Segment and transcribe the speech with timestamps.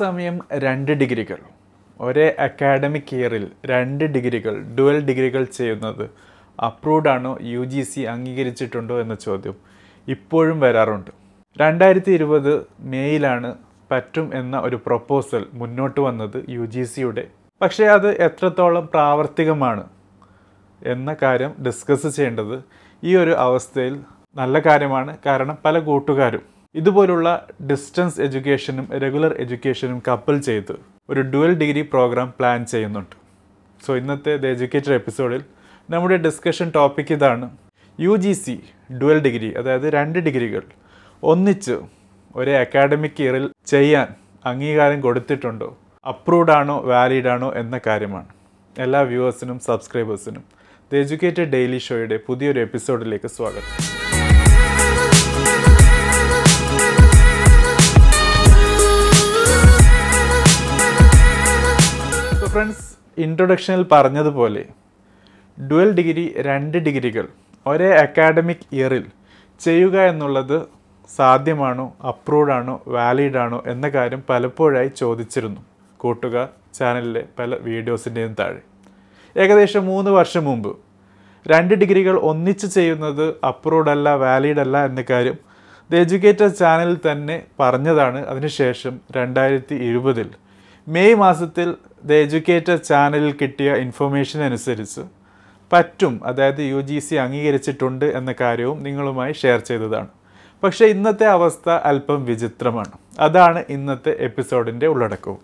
[0.00, 1.38] സമയം രണ്ട് ഡിഗ്രികൾ.
[2.00, 6.04] ഒരേ അക്കാഡമിക് ഇയറിൽ രണ്ട് ഡിഗ്രികൾ ഡുവൽ ഡിഗ്രികൾ ചെയ്യുന്നത്
[6.58, 9.56] അപ്രൂവ്ഡ് ആണോ യു ജി സി അംഗീകരിച്ചിട്ടുണ്ടോ എന്ന ചോദ്യം
[10.08, 11.10] ഇപ്പോഴും വരാറുണ്ട്.
[11.56, 12.52] രണ്ടായിരത്തി ഇരുപത്
[12.92, 13.50] മെയ്യിലാണ്
[13.90, 17.24] പറ്റും എന്ന ഒരു പ്രൊപ്പോസൽ മുന്നോട്ട് വന്നത് യു ജി സിയുടെ
[17.60, 19.84] പക്ഷേ അത് എത്രത്തോളം പ്രാവർത്തികമാണ്
[20.82, 22.56] എന്ന കാര്യം ഡിസ്കസ് ചെയ്യേണ്ടത്
[23.02, 23.94] ഈ ഒരു അവസ്ഥയിൽ
[24.36, 25.12] നല്ല കാര്യമാണ്.
[25.26, 30.76] കാരണം പല കൂട്ടുകാരും ഇതുപോലുള്ള ഡിസ്റ്റൻസ് എഡ്യൂക്കേഷനും റെഗുലർ എഡ്യൂക്കേഷനും കപ്പിൾ ചെയ്ത്
[31.10, 33.16] ഒരു ഡുവൽ ഡിഗ്രി പ്രോഗ്രാം പ്ലാൻ ചെയ്യുന്നുണ്ട്.
[33.86, 35.44] സോ ഇന്നത്തെ ദ എഡ്യൂക്കേറ്റർ എപ്പിസോഡിൽ
[35.90, 37.56] നമ്മുടെ ഡിസ്കഷൻ ടോപ്പിക് ഇതാണ്
[38.00, 38.62] U G C
[39.02, 40.62] dual degree അതായത് രണ്ട് ഡിഗ്രികൾ
[41.22, 41.80] ഒന്നിച്ച്
[42.36, 44.08] ഒരേ അക്കാഡമിക് ഇയറിൽ ചെയ്യാൻ
[44.44, 45.78] അംഗീകാരം കൊടുത്തിട്ടുണ്ടോ?
[46.08, 46.80] അപ്രൂവ്ഡ് ആണോ?
[46.80, 47.54] വാലിഡ് ആണോ?
[47.54, 48.26] എന്ന കാര്യമാണ്.
[48.78, 50.44] എല്ലാ വ്യൂവേഴ്സിനും സബ്സ്ക്രൈബേഴ്സിനും
[50.92, 53.91] ദ എജ്യൂക്കേറ്റഡ് ഡെയിലി ഷോയുടെ പുതിയൊരു എപ്പിസോഡിലേക്ക് സ്വാഗതം.
[62.52, 62.88] ഫ്രണ്ട്സ്
[63.24, 64.62] ഇൻട്രൊഡക്ഷനിൽ പറഞ്ഞതുപോലെ
[65.58, 67.26] ഡുവൽ ഡിഗ്രി രണ്ട് ഡിഗ്രികൾ
[67.66, 69.04] ഒരേ അക്കാഡമിക് ഇയറിൽ
[69.60, 70.58] ചെയ്യുക എന്നുള്ളത്
[71.10, 75.60] സാധ്യമാണോ അപ്രൂവ്ഡാണോ ആണോ വാലിഡ് ആണോ എന്ന കാര്യം പലപ്പോഴായി ചോദിച്ചിരുന്നു.
[76.00, 76.46] കൂട്ടുകാർ
[76.78, 78.60] ചാനലിലെ പല വീഡിയോസിന്റെയും താഴെ.
[79.36, 80.70] ഏകദേശം മൂന്ന് വർഷം മുമ്പ്
[81.46, 85.38] രണ്ട് ഡിഗ്രികൾ ഒന്നിച്ച് ചെയ്യുന്നത് അപ്രൂവ്ഡ് അല്ല വാലിഡ് അല്ല എന്ന കാര്യം
[85.90, 88.22] ദ എഡ്യൂക്കേറ്റർ ചാനലിൽ തന്നെ പറഞ്ഞതാണ്.
[88.32, 90.30] അതിനുശേഷം രണ്ടായിരത്തി ഇരുപതിൽ
[90.88, 95.00] മെയ് മാസത്തിൽ ദ എഡ്യൂക്കേറ്റർ ചാനലിൽ കിട്ടിയ ഇൻഫർമേഷൻ അനുസരിച്ച്
[95.72, 96.20] പറ്റും.
[96.24, 100.06] അതായത് യു ജി സി അംഗീകരിച്ചിട്ടുണ്ട് എന്ന കാര്യവും നിങ്ങളുമായി ഷെയർ ചെയ്തതാണ്.
[100.62, 102.90] പക്ഷേ ഇന്നത്തെ അവസ്ഥ അല്പം വിചിത്രമാണ്.
[103.20, 105.38] അതാണ് ഇന്നത്തെ എപ്പിസോഡിന്റെ ഉള്ളടക്കവും.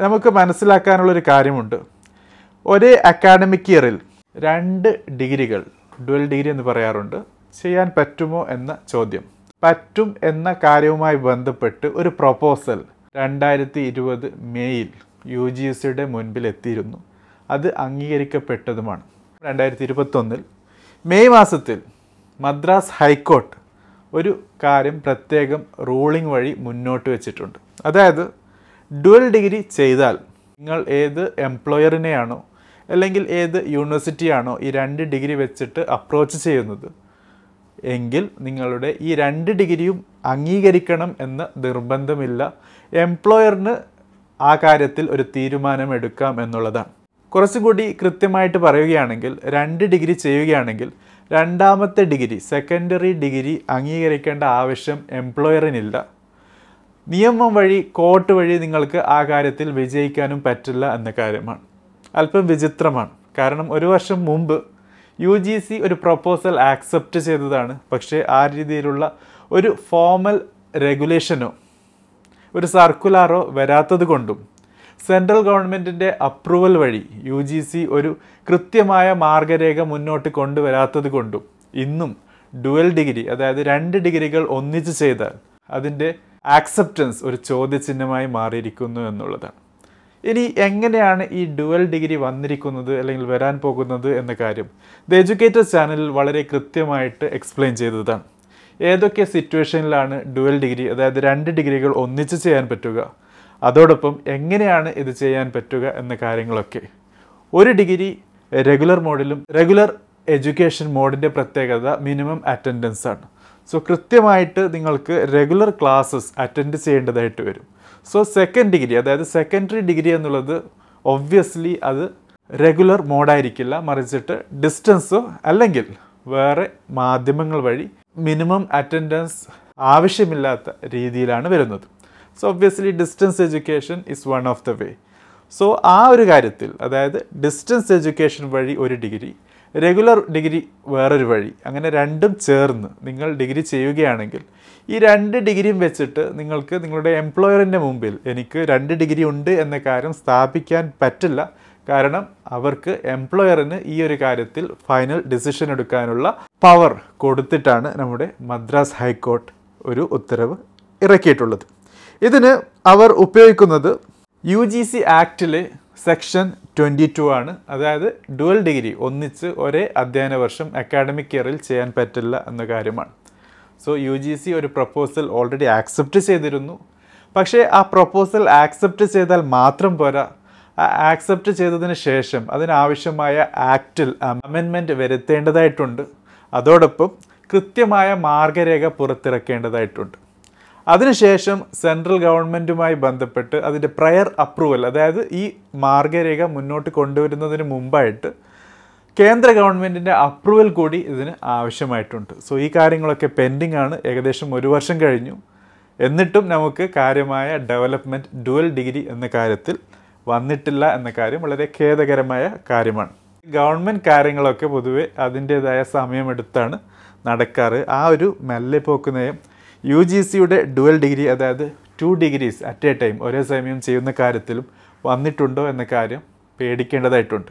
[0.00, 1.80] നമുക്ക് മനസ്സിലാക്കാനുള്ളൊരു കാര്യമുണ്ട്.
[2.66, 4.00] ഒരേ അക്കാഡമിക് ഇയറിൽ
[4.36, 5.64] രണ്ട് ഡിഗ്രികൾ
[6.08, 7.16] ഡുവൽ ഡിഗ്രി എന്ന് പറയാറുണ്ട്
[7.62, 9.24] ചെയ്യാൻ പറ്റുമോ എന്ന ചോദ്യം.
[9.62, 12.80] പറ്റും എന്ന കാര്യവുമായി ബന്ധപ്പെട്ട് ഒരു പ്രൊപ്പോസൽ
[13.14, 14.90] രണ്ടായിരത്തി ഇരുപത് മെയ്യിൽ
[15.32, 16.98] യു ജി സിയുടെ മുൻപിൽ എത്തിയിരുന്നു.
[17.50, 19.02] അത് അംഗീകരിക്കപ്പെട്ടതുമാണ്.
[19.44, 20.40] രണ്ടായിരത്തി ഇരുപത്തൊന്നിൽ
[21.04, 21.78] മെയ് മാസത്തിൽ
[22.40, 23.56] മദ്രാസ് ഹൈക്കോർട്ട്
[24.12, 24.32] ഒരു
[24.64, 27.58] കാര്യം പ്രത്യേകം റൂളിംഗ് വഴി മുന്നോട്ട് വെച്ചിട്ടുണ്ട്.
[27.86, 28.24] അതായത്
[28.90, 30.16] ഡുവൽ ഡിഗ്രി ചെയ്താൽ
[30.58, 32.38] നിങ്ങൾ ഏത് എംപ്ലോയറിനെയാണോ
[32.88, 36.88] അല്ലെങ്കിൽ ഏത് യൂണിവേഴ്സിറ്റിയാണോ ഈ രണ്ട് ഡിഗ്രി വെച്ചിട്ട് അപ്രോച്ച് ചെയ്യുന്നത്
[37.84, 42.52] എങ്കിൽ നിങ്ങളുടെ ഈ രണ്ട് ഡിഗ്രിയും അംഗീകരിക്കണം എന്ന് നിർബന്ധമില്ല.
[42.92, 43.76] എംപ്ലോയറിന്
[44.42, 46.90] ആ കാര്യത്തിൽ ഒരു തീരുമാനം എടുക്കാം എന്നുള്ളതാണ്.
[47.28, 50.92] കുറച്ചുകൂടി കൃത്യമായിട്ട് പറയുകയാണെങ്കിൽ രണ്ട് ഡിഗ്രി ചെയ്യുകയാണെങ്കിൽ
[51.32, 56.06] രണ്ടാമത്തെ ഡിഗ്രി സെക്കൻഡറി ഡിഗ്രി അംഗീകരിക്കേണ്ട ആവശ്യം എംപ്ലോയറിനില്ല.
[57.08, 61.60] നിയമം വഴി കോർട്ട് വഴി നിങ്ങൾക്ക് ആ കാര്യത്തിൽ വിജയിക്കാനും പറ്റില്ല എന്ന കാര്യമാണ്.
[62.14, 63.10] അല്പം വിചിത്രമാണ്.
[63.38, 64.71] കാരണം ഒരു വർഷം മുമ്പ്
[65.24, 67.74] യു ജി സി ഒരു പ്രപ്പോസൽ ആക്സെപ്റ്റ് ചെയ്തതാണ്.
[67.92, 69.04] പക്ഷേ ആ രീതിയിലുള്ള
[69.50, 70.36] ഒരു ഫോമൽ
[70.84, 71.50] റെഗുലേഷനോ
[72.54, 74.38] ഒരു സർക്കുലാറോ വരാത്തത് കൊണ്ടും
[75.00, 78.10] സെൻട്രൽ ഗവൺമെന്റിന്റെ അപ്രൂവൽ വഴി യു ജി സി ഒരു
[78.48, 81.42] കൃത്യമായ മാർഗരേഖ മുന്നോട്ട് കൊണ്ടുവരാത്തത് കൊണ്ടും
[81.74, 82.10] ഇന്നും
[82.52, 85.34] ഡുവൽ ഡിഗ്രി അതായത് രണ്ട് ഡിഗ്രികൾ ഒന്നിച്ച് ചെയ്താൽ
[85.70, 86.08] അതിന്റെ
[86.44, 89.58] ആക്സെപ്റ്റൻസ് ഒരു ചോദ്യചിഹ്നമായി മാറിയിരിക്കുന്നു എന്നുള്ളതാണ്.
[90.24, 94.68] ഇനി എങ്ങനെയാണ് ഈ ഡുവൽ ഡിഗ്രി വന്നിരിക്കുന്നത് അല്ലെങ്കിൽ വരാൻ പോകുന്നത് എന്ന കാര്യം
[95.08, 98.22] ദ എഡ്യൂക്കേറ്റർ ചാനലിൽ വളരെ കൃത്യമായിട്ട് എക്സ്പ്ലെയിൻ ചെയ്തതാണ്.
[98.80, 103.12] ഏതൊക്കെ സിറ്റുവേഷനിലാണ് ഡുവൽ ഡിഗ്രി അതായത് രണ്ട് ഡിഗ്രികൾ ഒന്നിച്ച് ചെയ്യാൻ പറ്റുക
[103.62, 106.82] അതോടൊപ്പം എങ്ങനെയാണ് ഇത് ചെയ്യാൻ പറ്റുക എന്ന കാര്യങ്ങളൊക്കെ.
[107.54, 108.18] ഒരു ഡിഗ്രി
[108.52, 109.94] റെഗുലർ മോഡിലും റെഗുലർ
[110.28, 113.22] എഡ്യൂക്കേഷൻ മോഡിന്റെ പ്രത്യേകത മിനിമം അറ്റൻഡൻസ് ആണ്.
[113.72, 117.81] സോ കൃത്യമായിട്ട് നിങ്ങൾക്ക് റെഗുലർ ക്ലാസ്സസ് അറ്റൻഡ് ചെയ്യേണ്ടതായിട്ട് വരും.
[118.06, 120.56] സോ സെക്കൻഡ് ഡിഗ്രി അതായത് സെക്കൻഡറി ഡിഗ്രി എന്നുള്ളത്
[121.04, 122.04] ഒബ്വിയസ്ലി അത്
[122.50, 125.86] റെഗുലർ മോഡായിരിക്കില്ല മറിച്ചിട്ട് ഡിസ്റ്റൻസോ അല്ലെങ്കിൽ
[126.26, 127.86] വേറെ മാധ്യമങ്ങൾ വഴി
[128.18, 129.38] മിനിമം അറ്റൻഡൻസ്
[129.78, 131.86] ആവശ്യമില്ലാത്ത രീതിയിലാണ് വരുന്നത്.
[132.40, 134.90] So obviously distance education is one of the way
[135.52, 139.32] so ആ ഒരു കാര്യത്തിൽ അതായത് ഡിസ്റ്റൻസ് എഡ്യൂക്കേഷൻ വഴി ഒരു ഡിഗ്രി
[139.74, 140.60] റെഗുലർ ഡിഗ്രി
[140.94, 141.50] വേറൊരു വഴി.
[141.68, 144.42] അങ്ങനെ രണ്ടും ചേർന്ന് നിങ്ങൾ ഡിഗ്രി ചെയ്യുകയാണെങ്കിൽ
[144.88, 150.84] ഈ രണ്ട് ഡിഗ്രിയും വെച്ചിട്ട് നിങ്ങൾക്ക് നിങ്ങളുടെ എംപ്ലോയറിന്റെ മുമ്പിൽ എനിക്ക് രണ്ട് ഡിഗ്രി ഉണ്ട് എന്ന കാര്യം സ്ഥാപിക്കാൻ
[151.02, 151.40] പറ്റില്ല.
[151.88, 152.24] കാരണം
[152.56, 156.26] അവർക്ക് എംപ്ലോയറിന് ഈ ഒരു കാര്യത്തിൽ ഫൈനൽ ഡിസിഷൻ എടുക്കാനുള്ള
[156.64, 156.92] പവർ
[157.24, 159.50] കൊടുത്തിട്ടാണ് നമ്മുടെ മദ്രാസ് ഹൈക്കോർട്ട്
[159.90, 160.56] ഒരു ഉത്തരവ്
[161.02, 161.64] ഇറക്കിയിട്ടുള്ളത്.
[162.22, 162.52] ഇതിന്
[162.92, 163.90] അവർ ഉപയോഗിക്കുന്നത്
[164.44, 165.62] യു ജി സി ആക്ടിലെ
[166.04, 167.56] സെക്ഷൻ ട്വന്റി ടു ആണ്.
[167.70, 173.10] അതായത് ഡുവൽ ഡിഗ്രി ഒന്നിച്ച് ഒരേ അധ്യയന വർഷം അക്കാഡമിക് ഇയറിൽ ചെയ്യാൻ പറ്റില്ല എന്ന കാര്യമാണ്.
[173.84, 176.80] സോ യു ജി സി ഒരു പ്രപ്പോസൽ ഓൾറെഡി ആക്സെപ്റ്റ് ചെയ്തിരുന്നു.
[177.36, 180.28] പക്ഷേ ആ പ്രപ്പോസൽ ആക്സെപ്റ്റ് ചെയ്താൽ മാത്രം പോരാ.
[180.78, 186.02] ആ ആക്സെപ്റ്റ് ചെയ്തതിന് ശേഷം അതിനാവശ്യമായ ആക്റ്റിൽ അമെൻമെന്റ് വരുത്തേണ്ടതായിട്ടുണ്ട്.
[186.54, 187.10] അതോടൊപ്പം
[187.52, 190.21] കൃത്യമായ മാർഗരേഖ പുറത്തിറക്കേണ്ടതായിട്ടുണ്ട്.
[190.86, 198.30] അതിനുശേഷം സെൻട്രൽ ഗവൺമെന്റുമായി ബന്ധപ്പെട്ട് അതിന്റെ പ്രയർ അപ്രൂവൽ അതായത് ഈ മാർഗരേഖ മുന്നോട്ട് കൊണ്ടുവരുന്നതിന് മുമ്പായിട്ട്
[199.18, 202.32] കേന്ദ്ര ഗവൺമെന്റിന്റെ അപ്രൂവൽ കൂടി ഇതിന് ആവശ്യമായിട്ടുണ്ട്.
[202.40, 203.98] സോ ഈ കാര്യങ്ങളൊക്കെ പെൻഡിങ് ആണ്.
[204.06, 205.34] ഏകദേശം ഒരു വർഷം കഴിഞ്ഞു.
[206.00, 209.76] എന്നിട്ടും നമുക്ക് കാര്യമായ ഡെവലപ്മെന്റ് ഡുവൽ ഡിഗ്രി എന്ന കാര്യത്തിൽ
[210.28, 213.12] വന്നിട്ടില്ല എന്ന കാര്യം വളരെ ഖേദകരമായ കാര്യമാണ്.
[213.46, 216.78] ഗവൺമെന്റ് കാര്യങ്ങളൊക്കെ പൊതുവെ അതിന്റേതായ സമയമെടുത്താണ്
[217.26, 217.80] നടക്കാറ്.
[217.88, 219.51] ആ ഒരു മെല്ലെ പോക്ക് നയം
[219.84, 221.64] യു ജി സിയുടെ ഡുവൽ ഡിഗ്രി അതായത്
[222.00, 224.66] two degrees at a time ഒരേ സമയം ചെയ്യുന്ന കാര്യത്തിലും
[225.04, 226.20] വന്നിട്ടുണ്ടോ എന്ന കാര്യം
[226.60, 227.50] പേടിക്കേണ്ടതായിട്ടുണ്ട്.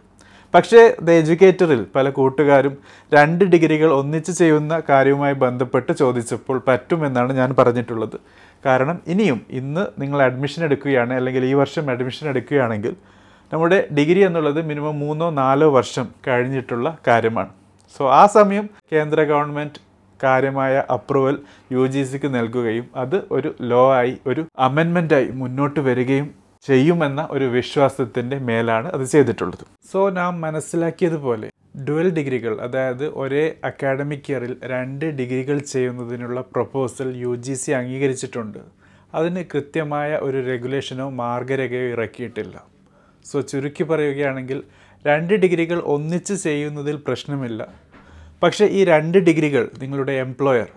[0.54, 2.74] പക്ഷേ ദ എഡ്യൂക്കേറ്ററിൽ പല കൂട്ടുകാരും
[3.12, 8.18] രണ്ട് ഡിഗ്രികൾ ഒന്നിച്ച് ചെയ്യുന്ന കാര്യവുമായി ബന്ധപ്പെട്ട് ചോദിച്ചപ്പോൾ പറ്റുമെന്നാണ് ഞാൻ പറഞ്ഞിട്ടുള്ളത്.
[8.66, 12.96] കാരണം ഇനിയും ഇന്ന് നിങ്ങൾ അഡ്മിഷൻ എടുക്കുകയാണ് അല്ലെങ്കിൽ ഈ വർഷം അഡ്മിഷൻ എടുക്കുകയാണെങ്കിൽ
[13.54, 17.52] നമ്മുടെ ഡിഗ്രി എന്നുള്ളത് മിനിമം മൂന്നോ നാലോ വർഷം കഴിഞ്ഞിട്ടുള്ള കാര്യമാണ്.
[17.96, 19.80] സോ ആ സമയം കേന്ദ്ര ഗവൺമെന്റ്
[20.24, 21.38] കാര്യമായ അപ്രൂവൽ
[21.72, 26.28] യു ജി സിക്ക് നൽകുകയും അത് ഒരു ലോ ആയി ഒരു അമെൻമെന്റായി മുന്നോട്ട് വരികയും
[26.66, 29.66] ചെയ്യുമെന്ന ഒരു വിശ്വാസത്തിന്റെ മേലാണ് അത് ചെയ്തിട്ടുള്ളത്.
[29.92, 31.50] സോ നാം മനസ്സിലാക്കിയതുപോലെ
[31.88, 38.58] ഡുവൽ ഡിഗ്രികൾ അതായത് ഒരേ അക്കാഡമിക് ഇയറിൽ രണ്ട് ഡിഗ്രികൾ ചെയ്യുന്നതിനുള്ള പ്രപ്പോസൽ യു ജി സി അംഗീകരിച്ചിട്ടുണ്ട്.
[39.16, 42.64] അതിന് കൃത്യമായ ഒരു റെഗുലേഷനോ മാർഗരേഖയോ ഇറക്കിയിട്ടില്ല.
[43.26, 44.64] സോ ചുരുക്കി പറയുകയാണെങ്കിൽ
[45.08, 47.62] രണ്ട് ഡിഗ്രികൾ ഒന്നിച്ച് ചെയ്യുന്നതിൽ പ്രശ്നമില്ല.
[48.44, 50.70] പക്ഷേ ഈ രണ്ട് ഡിഗ്രികൾ നിങ്ങളുടെ എംപ്ലോയർ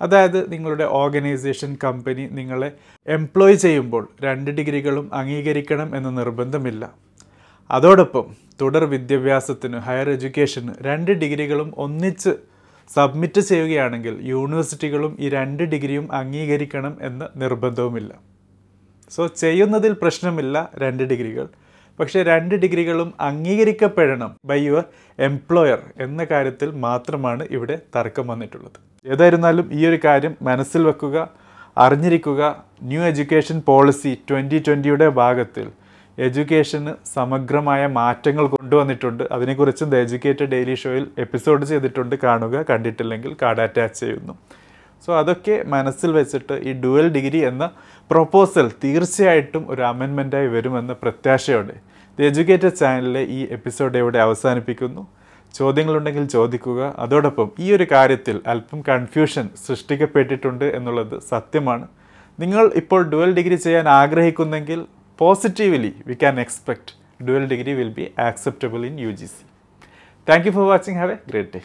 [0.00, 2.72] അതായത് നിങ്ങളുടെ ഓർഗനൈസേഷൻ കമ്പനി നിങ്ങളെ
[3.06, 6.92] എംപ്ലോയ് ചെയ്യുമ്പോൾ രണ്ട് ഡിഗ്രികളും അംഗീകരിക്കണം എന്ന് നിർബന്ധമില്ല.
[7.70, 8.26] അതോടൊപ്പം
[8.60, 12.32] തുടർ വിദ്യാഭ്യാസത്തിന് ഹയർ എഡ്യൂക്കേഷന് രണ്ട് ഡിഗ്രികളും ഒന്നിച്ച്
[12.90, 18.12] സബ്മിറ്റ് ചെയ്യുകയാണെങ്കിൽ യൂണിവേഴ്സിറ്റികളും ഈ രണ്ട് ഡിഗ്രിയും അംഗീകരിക്കണം എന്ന് നിർബന്ധവുമില്ല.
[19.10, 21.46] സോ ചെയ്യുന്നതിൽ പ്രശ്നമില്ല രണ്ട് ഡിഗ്രികൾ.
[22.00, 24.84] പക്ഷേ രണ്ട് ഡിഗ്രികളും അംഗീകരിക്കപ്പെടണം ബൈ യുവർ
[25.18, 28.78] എംപ്ലോയർ എന്ന കാര്യത്തിൽ മാത്രമാണ് ഇവിടെ തർക്കം വന്നിട്ടുള്ളത്.
[29.12, 31.28] ഏതായിരുന്നാലും ഈ ഒരു കാര്യം മനസ്സിൽ വെക്കുക
[31.76, 32.42] അറിഞ്ഞിരിക്കുക.
[32.82, 35.68] ന്യൂ എഡ്യൂക്കേഷൻ പോളിസി ട്വന്റി ട്വന്റിയുടെ ഭാഗത്തിൽ
[36.18, 39.24] എഡ്യൂക്കേഷന് സമഗ്രമായ മാറ്റങ്ങൾ കൊണ്ടുവന്നിട്ടുണ്ട്.
[39.32, 42.16] അതിനെക്കുറിച്ചും ദ എഡ്യൂക്കേറ്റഡ് ഡെയിലി ഷോയിൽ എപ്പിസോഡ് ചെയ്തിട്ടുണ്ട്.
[42.24, 44.34] കാണുക കണ്ടിട്ടില്ലെങ്കിൽ കാർഡ് അറ്റാച്ച് ചെയ്യുന്നു.
[45.06, 47.64] സോ അതൊക്കെ മനസ്സിൽ വെച്ചിട്ട് ഈ ഡുവൽ ഡിഗ്രി എന്ന
[48.10, 51.76] പ്രൊപ്പോസൽ തീർച്ചയായിട്ടും ഒരു അമെൻമെന്റായി വരുമെന്ന പ്രത്യാശയോടെ
[52.18, 55.02] ദി എഡ്യൂക്കേറ്റഡ് ചാനലിലെ ഈ എപ്പിസോഡ് ഇവിടെ അവസാനിപ്പിക്കുന്നു.
[55.54, 56.80] ചോദ്യങ്ങളുണ്ടെങ്കിൽ ചോദിക്കുക.
[56.98, 61.86] അതോടൊപ്പം ഈ ഒരു കാര്യത്തിൽ അല്പം കൺഫ്യൂഷൻ സൃഷ്ടിക്കപ്പെട്ടിട്ടുണ്ട് എന്നുള്ളത് സത്യമാണ്.
[62.38, 64.80] നിങ്ങൾ ഇപ്പോൾ ഡുവൽ ഡിഗ്രി ചെയ്യാൻ ആഗ്രഹിക്കുന്നെങ്കിൽ
[65.18, 66.92] positively we can expect
[67.26, 69.44] dual degree will be acceptable in U G C
[70.28, 71.62] thank you for watching have a great day